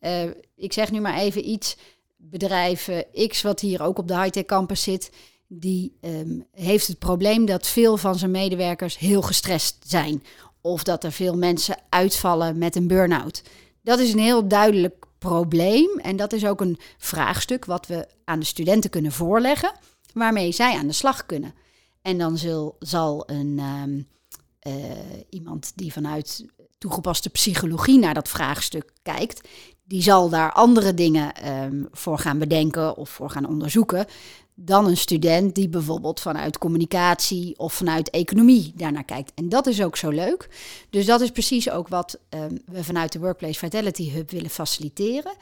Uh, 0.00 0.22
ik 0.56 0.72
zeg 0.72 0.90
nu 0.90 1.00
maar 1.00 1.18
even 1.18 1.48
iets, 1.48 1.76
bedrijf 2.20 2.88
X, 3.28 3.42
wat 3.42 3.60
hier 3.60 3.82
ook 3.82 3.98
op 3.98 4.08
de 4.08 4.20
high-tech 4.20 4.44
campus 4.44 4.82
zit, 4.82 5.10
die 5.48 5.96
ehm, 6.00 6.40
heeft 6.52 6.86
het 6.86 6.98
probleem 6.98 7.44
dat 7.44 7.66
veel 7.66 7.96
van 7.96 8.18
zijn 8.18 8.30
medewerkers 8.30 8.98
heel 8.98 9.22
gestrest 9.22 9.76
zijn. 9.86 10.22
Of 10.60 10.82
dat 10.82 11.04
er 11.04 11.12
veel 11.12 11.36
mensen 11.36 11.76
uitvallen 11.88 12.58
met 12.58 12.76
een 12.76 12.86
burn-out. 12.86 13.42
Dat 13.82 13.98
is 13.98 14.12
een 14.12 14.18
heel 14.18 14.48
duidelijk 14.48 15.06
probleem. 15.18 15.98
En 15.98 16.16
dat 16.16 16.32
is 16.32 16.46
ook 16.46 16.60
een 16.60 16.78
vraagstuk 16.98 17.64
wat 17.64 17.86
we 17.86 18.08
aan 18.24 18.38
de 18.38 18.44
studenten 18.44 18.90
kunnen 18.90 19.12
voorleggen, 19.12 19.72
waarmee 20.12 20.52
zij 20.52 20.76
aan 20.76 20.86
de 20.86 20.92
slag 20.92 21.26
kunnen. 21.26 21.54
En 22.02 22.18
dan 22.18 22.38
zal, 22.38 22.76
zal 22.78 23.30
een, 23.30 23.58
ehm, 23.58 24.02
eh, 24.58 25.20
iemand 25.30 25.72
die 25.74 25.92
vanuit 25.92 26.44
toegepaste 26.78 27.30
psychologie 27.30 27.98
naar 27.98 28.14
dat 28.14 28.28
vraagstuk 28.28 28.92
kijkt, 29.02 29.48
die 29.90 30.02
zal 30.02 30.28
daar 30.28 30.52
andere 30.52 30.94
dingen 30.94 31.34
ehm, 31.34 31.84
voor 31.92 32.18
gaan 32.18 32.38
bedenken 32.38 32.96
of 32.96 33.08
voor 33.10 33.30
gaan 33.30 33.46
onderzoeken 33.46 34.06
dan 34.54 34.86
een 34.86 34.96
student 34.96 35.54
die 35.54 35.68
bijvoorbeeld 35.68 36.20
vanuit 36.20 36.58
communicatie 36.58 37.58
of 37.58 37.72
vanuit 37.72 38.10
economie 38.10 38.72
daarnaar 38.76 39.04
kijkt. 39.04 39.32
En 39.34 39.48
dat 39.48 39.66
is 39.66 39.82
ook 39.82 39.96
zo 39.96 40.10
leuk. 40.10 40.48
Dus 40.90 41.06
dat 41.06 41.20
is 41.20 41.30
precies 41.30 41.70
ook 41.70 41.88
wat 41.88 42.18
ehm, 42.28 42.56
we 42.66 42.84
vanuit 42.84 43.12
de 43.12 43.18
Workplace 43.18 43.58
Vitality 43.58 44.10
Hub 44.10 44.30
willen 44.30 44.50
faciliteren. 44.50 45.32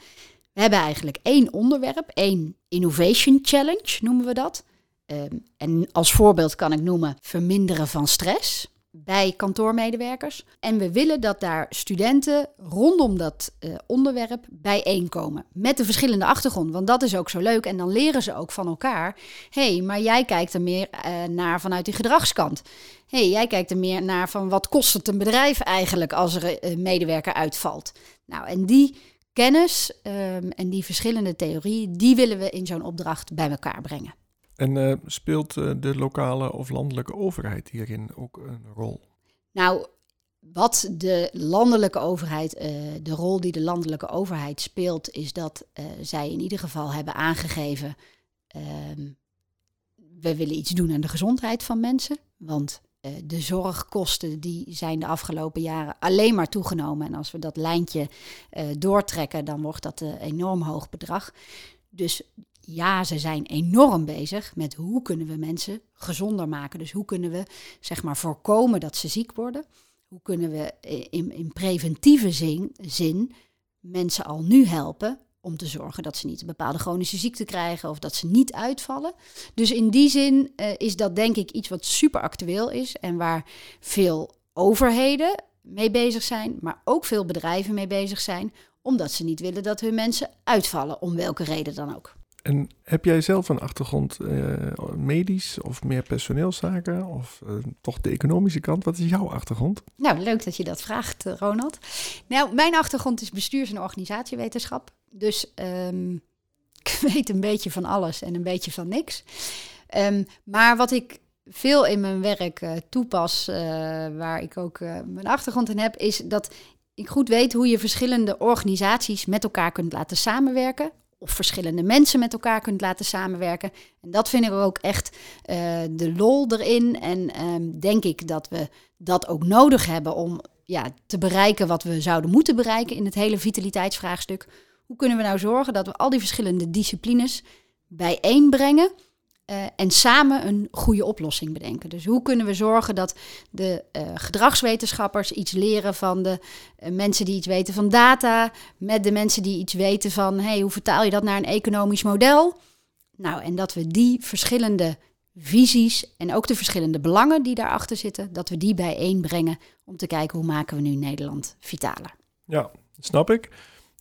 We 0.53 0.61
hebben 0.61 0.79
eigenlijk 0.79 1.17
één 1.21 1.53
onderwerp, 1.53 2.11
één 2.13 2.55
Innovation 2.67 3.39
Challenge 3.41 3.97
noemen 4.01 4.25
we 4.25 4.33
dat. 4.33 4.63
Ehm, 5.05 5.35
en 5.57 5.87
als 5.91 6.11
voorbeeld 6.11 6.55
kan 6.55 6.71
ik 6.71 6.81
noemen 6.81 7.17
verminderen 7.21 7.87
van 7.87 8.07
stress 8.07 8.67
bij 8.91 9.33
kantoormedewerkers. 9.37 10.45
En 10.59 10.77
we 10.77 10.91
willen 10.91 11.21
dat 11.21 11.39
daar 11.39 11.65
studenten 11.69 12.49
rondom 12.57 13.17
dat 13.17 13.51
uh, 13.59 13.75
onderwerp 13.87 14.45
bijeenkomen. 14.49 15.45
Met 15.53 15.77
de 15.77 15.85
verschillende 15.85 16.25
achtergrond, 16.25 16.71
want 16.71 16.87
dat 16.87 17.01
is 17.01 17.15
ook 17.15 17.29
zo 17.29 17.39
leuk. 17.39 17.65
En 17.65 17.77
dan 17.77 17.91
leren 17.91 18.23
ze 18.23 18.35
ook 18.35 18.51
van 18.51 18.67
elkaar. 18.67 19.15
Hé, 19.49 19.73
hey, 19.73 19.81
maar 19.81 19.99
jij 19.99 20.25
kijkt 20.25 20.53
er 20.53 20.61
meer 20.61 20.87
uh, 21.05 21.23
naar 21.23 21.61
vanuit 21.61 21.85
die 21.85 21.93
gedragskant. 21.93 22.61
Hé, 23.07 23.17
hey, 23.17 23.29
jij 23.29 23.47
kijkt 23.47 23.71
er 23.71 23.77
meer 23.77 24.03
naar 24.03 24.29
van 24.29 24.49
wat 24.49 24.67
kost 24.67 24.93
het 24.93 25.07
een 25.07 25.17
bedrijf 25.17 25.59
eigenlijk 25.59 26.13
als 26.13 26.35
er 26.35 26.63
een 26.63 26.77
uh, 26.77 26.83
medewerker 26.83 27.33
uitvalt. 27.33 27.91
Nou, 28.25 28.47
en 28.47 28.65
die 28.65 28.95
kennis 29.33 29.91
um, 30.03 30.51
en 30.51 30.69
die 30.69 30.85
verschillende 30.85 31.35
theorieën, 31.35 31.93
die 31.93 32.15
willen 32.15 32.39
we 32.39 32.49
in 32.49 32.65
zo'n 32.65 32.83
opdracht 32.83 33.33
bij 33.33 33.49
elkaar 33.49 33.81
brengen. 33.81 34.18
En 34.59 34.75
uh, 34.75 34.93
speelt 35.05 35.55
uh, 35.55 35.71
de 35.77 35.95
lokale 35.95 36.51
of 36.51 36.69
landelijke 36.69 37.15
overheid 37.15 37.69
hierin 37.69 38.15
ook 38.15 38.37
een 38.37 38.65
rol? 38.75 38.99
Nou, 39.51 39.85
wat 40.39 40.89
de 40.91 41.29
landelijke 41.33 41.99
overheid, 41.99 42.55
uh, 42.55 42.61
de 43.01 43.11
rol 43.11 43.39
die 43.39 43.51
de 43.51 43.61
landelijke 43.61 44.07
overheid 44.07 44.61
speelt, 44.61 45.09
is 45.09 45.33
dat 45.33 45.65
zij 46.01 46.31
in 46.31 46.39
ieder 46.39 46.59
geval 46.59 46.93
hebben 46.93 47.13
aangegeven: 47.13 47.95
ehm, 48.47 49.09
we 50.21 50.35
willen 50.35 50.55
iets 50.55 50.71
doen 50.71 50.93
aan 50.93 51.01
de 51.01 51.07
gezondheid 51.07 51.63
van 51.63 51.79
mensen. 51.79 52.17
Want 52.37 52.81
de 53.23 53.39
zorgkosten 53.39 54.39
die 54.39 54.65
zijn 54.75 54.99
de 54.99 55.07
afgelopen 55.07 55.61
jaren 55.61 55.95
alleen 55.99 56.35
maar 56.35 56.49
toegenomen. 56.49 57.07
En 57.07 57.13
als 57.13 57.31
we 57.31 57.39
dat 57.39 57.57
lijntje 57.57 58.09
doortrekken, 58.77 59.45
dan 59.45 59.61
wordt 59.61 59.83
dat 59.83 60.01
een 60.01 60.17
enorm 60.17 60.61
hoog 60.61 60.89
bedrag. 60.89 61.33
Dus 61.89 62.21
ja, 62.73 63.03
ze 63.03 63.19
zijn 63.19 63.45
enorm 63.45 64.05
bezig 64.05 64.55
met 64.55 64.73
hoe 64.73 65.01
kunnen 65.01 65.27
we 65.27 65.35
mensen 65.35 65.81
gezonder 65.93 66.49
maken. 66.49 66.79
Dus 66.79 66.91
hoe 66.91 67.05
kunnen 67.05 67.31
we 67.31 67.43
zeg 67.79 68.03
maar 68.03 68.17
voorkomen 68.17 68.79
dat 68.79 68.95
ze 68.95 69.07
ziek 69.07 69.31
worden. 69.31 69.65
Hoe 70.07 70.21
kunnen 70.21 70.49
we 70.49 70.73
in, 71.09 71.31
in 71.31 71.53
preventieve 71.53 72.31
zin, 72.31 72.75
zin 72.81 73.31
mensen 73.79 74.25
al 74.25 74.43
nu 74.43 74.65
helpen 74.65 75.19
om 75.41 75.57
te 75.57 75.65
zorgen 75.65 76.03
dat 76.03 76.17
ze 76.17 76.27
niet 76.27 76.41
een 76.41 76.47
bepaalde 76.47 76.77
chronische 76.77 77.17
ziekte 77.17 77.45
krijgen 77.45 77.89
of 77.89 77.99
dat 77.99 78.15
ze 78.15 78.27
niet 78.27 78.53
uitvallen. 78.53 79.13
Dus 79.53 79.71
in 79.71 79.89
die 79.89 80.09
zin 80.09 80.53
uh, 80.55 80.67
is 80.77 80.95
dat 80.95 81.15
denk 81.15 81.35
ik 81.35 81.51
iets 81.51 81.69
wat 81.69 81.85
super 81.85 82.21
actueel 82.21 82.69
is 82.69 82.95
en 82.95 83.17
waar 83.17 83.45
veel 83.79 84.35
overheden 84.53 85.43
mee 85.61 85.91
bezig 85.91 86.23
zijn, 86.23 86.57
maar 86.61 86.81
ook 86.83 87.05
veel 87.05 87.25
bedrijven 87.25 87.73
mee 87.73 87.87
bezig 87.87 88.19
zijn, 88.19 88.53
omdat 88.81 89.11
ze 89.11 89.23
niet 89.23 89.39
willen 89.39 89.63
dat 89.63 89.79
hun 89.79 89.95
mensen 89.95 90.29
uitvallen, 90.43 91.01
om 91.01 91.15
welke 91.15 91.43
reden 91.43 91.75
dan 91.75 91.95
ook. 91.95 92.17
En 92.41 92.69
heb 92.83 93.05
jij 93.05 93.21
zelf 93.21 93.49
een 93.49 93.59
achtergrond 93.59 94.17
uh, 94.21 94.53
medisch 94.95 95.61
of 95.61 95.83
meer 95.83 96.03
personeelszaken 96.03 97.05
of 97.05 97.41
uh, 97.47 97.53
toch 97.81 98.01
de 98.01 98.09
economische 98.09 98.59
kant? 98.59 98.83
Wat 98.83 98.97
is 98.97 99.09
jouw 99.09 99.29
achtergrond? 99.29 99.83
Nou, 99.95 100.19
leuk 100.19 100.43
dat 100.43 100.55
je 100.55 100.63
dat 100.63 100.81
vraagt, 100.81 101.23
Ronald. 101.23 101.77
Nou, 102.27 102.53
mijn 102.53 102.75
achtergrond 102.75 103.21
is 103.21 103.31
bestuurs- 103.31 103.69
en 103.69 103.81
organisatiewetenschap. 103.81 104.91
Dus 105.09 105.53
um, 105.55 106.13
ik 106.83 106.99
weet 107.13 107.29
een 107.29 107.39
beetje 107.39 107.71
van 107.71 107.85
alles 107.85 108.21
en 108.21 108.35
een 108.35 108.43
beetje 108.43 108.71
van 108.71 108.87
niks. 108.87 109.23
Um, 109.97 110.25
maar 110.43 110.77
wat 110.77 110.91
ik 110.91 111.19
veel 111.45 111.85
in 111.85 111.99
mijn 111.99 112.21
werk 112.21 112.61
toepas, 112.89 113.45
waar 114.15 114.41
ik 114.41 114.57
ook 114.57 114.79
mijn 115.05 115.27
achtergrond 115.27 115.69
in 115.69 115.79
heb, 115.79 115.95
is 115.95 116.17
dat 116.17 116.53
ik 116.93 117.09
goed 117.09 117.29
weet 117.29 117.53
hoe 117.53 117.67
je 117.67 117.79
verschillende 117.79 118.37
organisaties 118.37 119.25
met 119.25 119.43
elkaar 119.43 119.71
kunt 119.71 119.93
laten 119.93 120.17
samenwerken 120.17 120.91
of 121.19 121.31
verschillende 121.31 121.83
mensen 121.83 122.19
met 122.19 122.33
elkaar 122.33 122.61
kunt 122.61 122.81
laten 122.81 123.05
samenwerken. 123.05 123.71
En 124.01 124.11
dat 124.11 124.29
vinden 124.29 124.51
we 124.51 124.65
ook 124.65 124.77
echt 124.77 125.17
uh, 125.45 125.55
de 125.91 126.13
lol 126.15 126.47
erin. 126.51 126.99
En 127.01 127.43
um, 127.43 127.79
denk 127.79 128.03
ik 128.03 128.27
dat 128.27 128.47
we 128.49 128.69
dat 128.97 129.27
ook 129.27 129.43
nodig 129.43 129.85
hebben 129.85 130.15
om 130.15 130.41
ja, 130.63 130.85
te 131.05 131.17
bereiken 131.17 131.67
wat 131.67 131.83
we 131.83 132.01
zouden 132.01 132.31
moeten 132.31 132.55
bereiken 132.55 132.95
in 132.95 133.05
het 133.05 133.15
hele 133.15 133.37
vitaliteitsvraagstuk. 133.37 134.47
Hoe 134.85 134.95
kunnen 134.95 135.17
we 135.17 135.23
nou 135.23 135.39
zorgen 135.39 135.73
dat 135.73 135.85
we 135.85 135.93
al 135.93 136.09
die 136.09 136.19
verschillende 136.19 136.69
disciplines 136.69 137.43
bijeenbrengen 137.87 138.91
uh, 139.49 139.63
en 139.75 139.91
samen 139.91 140.47
een 140.47 140.67
goede 140.71 141.05
oplossing 141.05 141.53
bedenken. 141.53 141.89
Dus 141.89 142.05
hoe 142.05 142.21
kunnen 142.21 142.45
we 142.45 142.53
zorgen 142.53 142.95
dat 142.95 143.15
de 143.49 143.83
uh, 143.97 144.01
gedragswetenschappers 144.15 145.31
iets 145.31 145.51
leren 145.51 145.95
van 145.95 146.23
de 146.23 146.39
uh, 146.83 146.91
mensen 146.91 147.25
die 147.25 147.35
iets 147.35 147.47
weten 147.47 147.73
van 147.73 147.89
data, 147.89 148.51
met 148.77 149.03
de 149.03 149.11
mensen 149.11 149.43
die 149.43 149.59
iets 149.59 149.73
weten 149.73 150.11
van 150.11 150.39
hey, 150.39 150.59
hoe 150.59 150.71
vertaal 150.71 151.03
je 151.03 151.09
dat 151.09 151.23
naar 151.23 151.37
een 151.37 151.45
economisch 151.45 152.03
model? 152.03 152.57
Nou, 153.15 153.41
en 153.41 153.55
dat 153.55 153.73
we 153.73 153.87
die 153.87 154.25
verschillende 154.25 154.97
visies 155.35 156.15
en 156.17 156.35
ook 156.35 156.47
de 156.47 156.55
verschillende 156.55 156.99
belangen 156.99 157.43
die 157.43 157.55
daarachter 157.55 157.97
zitten, 157.97 158.33
dat 158.33 158.49
we 158.49 158.57
die 158.57 158.73
bijeenbrengen 158.73 159.57
om 159.85 159.97
te 159.97 160.07
kijken 160.07 160.37
hoe 160.37 160.47
maken 160.47 160.75
we 160.75 160.81
nu 160.81 160.95
Nederland 160.95 161.55
vitaler. 161.59 162.15
Ja, 162.45 162.71
snap 162.99 163.29
ik. 163.29 163.49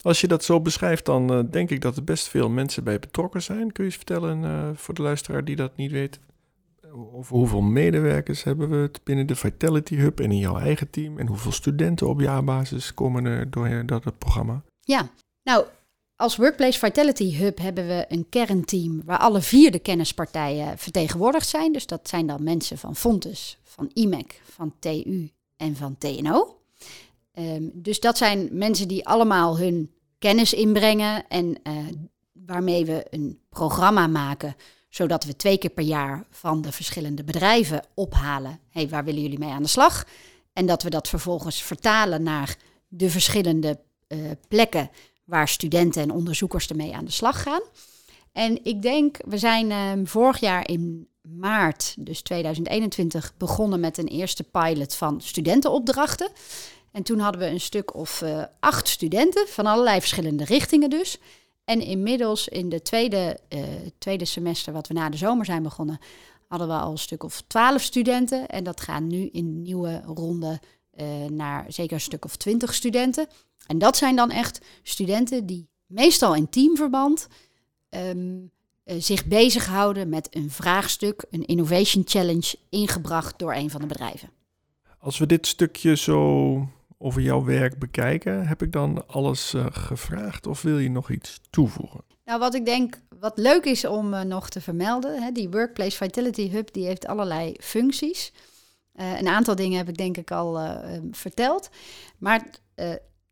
Als 0.03 0.21
je 0.21 0.27
dat 0.29 0.45
zo 0.45 0.61
beschrijft, 0.61 1.05
dan 1.05 1.33
uh, 1.33 1.45
denk 1.51 1.71
ik 1.71 1.81
dat 1.81 1.97
er 1.97 2.05
best 2.05 2.29
veel 2.29 2.49
mensen 2.49 2.85
bij 2.85 2.99
betrokken 2.99 3.43
zijn. 3.43 3.73
Kun 3.73 3.85
je 3.85 3.91
eens 3.91 3.97
vertellen 3.97 4.43
uh, 4.43 4.69
voor 4.75 4.95
de 4.95 5.03
luisteraar 5.03 5.45
die 5.45 5.57
dat 5.57 5.77
niet 5.77 5.91
weet, 5.91 6.19
over 6.93 7.37
hoeveel 7.37 7.61
medewerkers 7.61 8.43
hebben 8.43 8.71
we 8.71 8.77
het 8.77 9.01
binnen 9.05 9.27
de 9.27 9.37
Vitality 9.37 9.97
Hub 9.97 10.21
en 10.21 10.33
in 10.33 10.39
jouw 10.39 10.59
eigen 10.59 10.91
team? 10.91 11.19
En 11.19 11.27
hoeveel 11.27 11.53
studenten 11.53 12.09
op 12.09 12.21
jaarbasis 12.21 12.95
komen 12.95 13.25
er 13.25 13.51
door 13.51 13.87
dat 13.87 14.05
het 14.05 14.19
programma? 14.19 14.63
Ja, 14.81 15.09
nou, 15.43 15.65
als 16.17 16.37
Workplace 16.37 16.79
Vitality 16.79 17.37
Hub 17.37 17.59
hebben 17.59 17.87
we 17.87 18.05
een 18.09 18.29
kernteam 18.29 19.03
waar 19.05 19.19
alle 19.19 19.41
vier 19.41 19.71
de 19.71 19.79
kennispartijen 19.79 20.79
vertegenwoordigd 20.79 21.49
zijn. 21.49 21.73
Dus 21.73 21.87
dat 21.87 22.09
zijn 22.09 22.27
dan 22.27 22.43
mensen 22.43 22.79
van 22.79 22.97
Fontes, 22.97 23.59
van 23.63 23.91
IMEC, 23.93 24.41
van 24.45 24.75
TU 24.79 25.31
en 25.57 25.77
van 25.77 25.99
TNO. 25.99 26.58
Um, 27.39 27.71
dus 27.75 28.01
dat 28.01 28.19
zijn 28.19 28.49
mensen 28.53 28.89
die 28.89 29.07
allemaal 29.07 29.59
hun 29.59 29.91
kennis 30.19 30.53
inbrengen 30.53 31.29
en 31.29 31.47
uh, 31.47 31.77
waarmee 32.33 32.85
we 32.85 33.07
een 33.11 33.41
programma 33.49 34.07
maken, 34.07 34.57
zodat 34.89 35.25
we 35.25 35.37
twee 35.37 35.59
keer 35.59 35.71
per 35.71 35.85
jaar 35.85 36.27
van 36.31 36.63
de 36.63 36.73
verschillende 36.73 37.25
bedrijven 37.25 37.83
ophalen. 37.95 38.61
hey, 38.71 38.89
waar 38.89 39.05
willen 39.05 39.23
jullie 39.23 39.39
mee 39.39 39.51
aan 39.51 39.63
de 39.63 39.69
slag? 39.69 40.07
En 40.53 40.67
dat 40.67 40.83
we 40.83 40.91
dat 40.91 41.09
vervolgens 41.09 41.63
vertalen 41.63 42.23
naar 42.23 42.57
de 42.89 43.11
verschillende 43.11 43.79
uh, 44.09 44.31
plekken 44.49 44.91
waar 45.25 45.49
studenten 45.49 46.03
en 46.03 46.11
onderzoekers 46.11 46.69
ermee 46.69 46.95
aan 46.95 47.05
de 47.05 47.11
slag 47.11 47.43
gaan. 47.43 47.63
En 48.33 48.65
ik 48.65 48.83
denk, 48.83 49.17
we 49.27 49.39
zijn 49.39 49.71
uh, 49.71 49.93
vorig 50.05 50.41
jaar 50.41 50.69
in 50.69 51.09
maart, 51.21 51.95
dus 51.99 52.23
2021, 52.23 53.33
begonnen 53.37 53.81
met 53.81 53.99
een 53.99 54.07
eerste 54.07 54.45
pilot 54.45 54.95
van 54.95 55.21
studentenopdrachten. 55.21 56.31
En 56.93 57.03
toen 57.03 57.19
hadden 57.19 57.41
we 57.41 57.47
een 57.47 57.61
stuk 57.61 57.95
of 57.95 58.21
uh, 58.21 58.45
acht 58.61 58.89
studenten 58.89 59.49
van 59.49 59.67
allerlei 59.67 60.01
verschillende 60.01 60.45
richtingen 60.45 60.91
dus. 60.91 61.19
En 61.65 61.81
inmiddels 61.81 62.49
in 62.49 62.69
de 62.69 62.83
tweede, 62.83 63.39
uh, 63.49 63.61
tweede 63.99 64.25
semester, 64.25 64.73
wat 64.73 64.87
we 64.87 64.95
na 64.95 65.11
de 65.11 65.17
zomer 65.17 65.45
zijn 65.45 65.63
begonnen, 65.63 65.99
hadden 66.47 66.69
we 66.69 66.75
al 66.75 66.91
een 66.91 66.99
stuk 66.99 67.23
of 67.23 67.43
twaalf 67.47 67.83
studenten. 67.83 68.49
En 68.49 68.65
dat 68.65 68.81
gaat 68.81 69.03
nu 69.03 69.29
in 69.33 69.63
nieuwe 69.63 70.03
ronde 70.07 70.61
uh, 71.01 71.07
naar 71.31 71.65
zeker 71.69 71.95
een 71.95 72.01
stuk 72.01 72.25
of 72.25 72.37
twintig 72.37 72.75
studenten. 72.75 73.27
En 73.67 73.79
dat 73.79 73.97
zijn 73.97 74.17
dan 74.17 74.31
echt 74.31 74.61
studenten 74.83 75.47
die 75.47 75.69
meestal 75.87 76.35
in 76.35 76.49
teamverband 76.49 77.29
um, 77.91 78.51
zich 78.85 79.27
bezighouden 79.27 80.09
met 80.09 80.29
een 80.31 80.51
vraagstuk, 80.51 81.25
een 81.31 81.47
innovation 81.47 82.03
challenge, 82.07 82.57
ingebracht 82.69 83.39
door 83.39 83.55
een 83.55 83.71
van 83.71 83.81
de 83.81 83.87
bedrijven. 83.87 84.31
Als 84.99 85.19
we 85.19 85.27
dit 85.27 85.47
stukje 85.47 85.97
zo 85.97 86.69
over 86.99 87.23
jouw 87.23 87.45
werk 87.45 87.79
bekijken. 87.79 88.47
Heb 88.47 88.63
ik 88.63 88.73
dan 88.73 89.09
alles 89.09 89.55
uh, 89.55 89.67
gevraagd 89.71 90.47
of 90.47 90.63
wil 90.63 90.79
je 90.79 90.91
nog 90.91 91.11
iets 91.11 91.41
toevoegen? 91.51 92.01
Nou, 92.25 92.41
wat 92.41 92.55
ik 92.55 92.65
denk 92.65 93.01
wat 93.21 93.39
leuk 93.39 93.65
is 93.65 93.85
om 93.85 94.15
uh, 94.15 94.21
nog 94.21 94.49
te 94.49 94.61
vermelden, 94.61 95.23
hè, 95.23 95.33
die 95.33 95.49
Workplace 95.49 95.97
Vitality 95.97 96.51
Hub 96.51 96.73
die 96.73 96.87
heeft 96.87 97.07
allerlei 97.07 97.55
functies. 97.61 98.33
Uh, 98.95 99.19
een 99.19 99.29
aantal 99.29 99.55
dingen 99.55 99.79
heb 99.79 99.89
ik 99.89 99.97
denk 99.97 100.17
ik 100.17 100.31
al 100.31 100.61
verteld. 101.11 101.71
Maar 102.19 102.45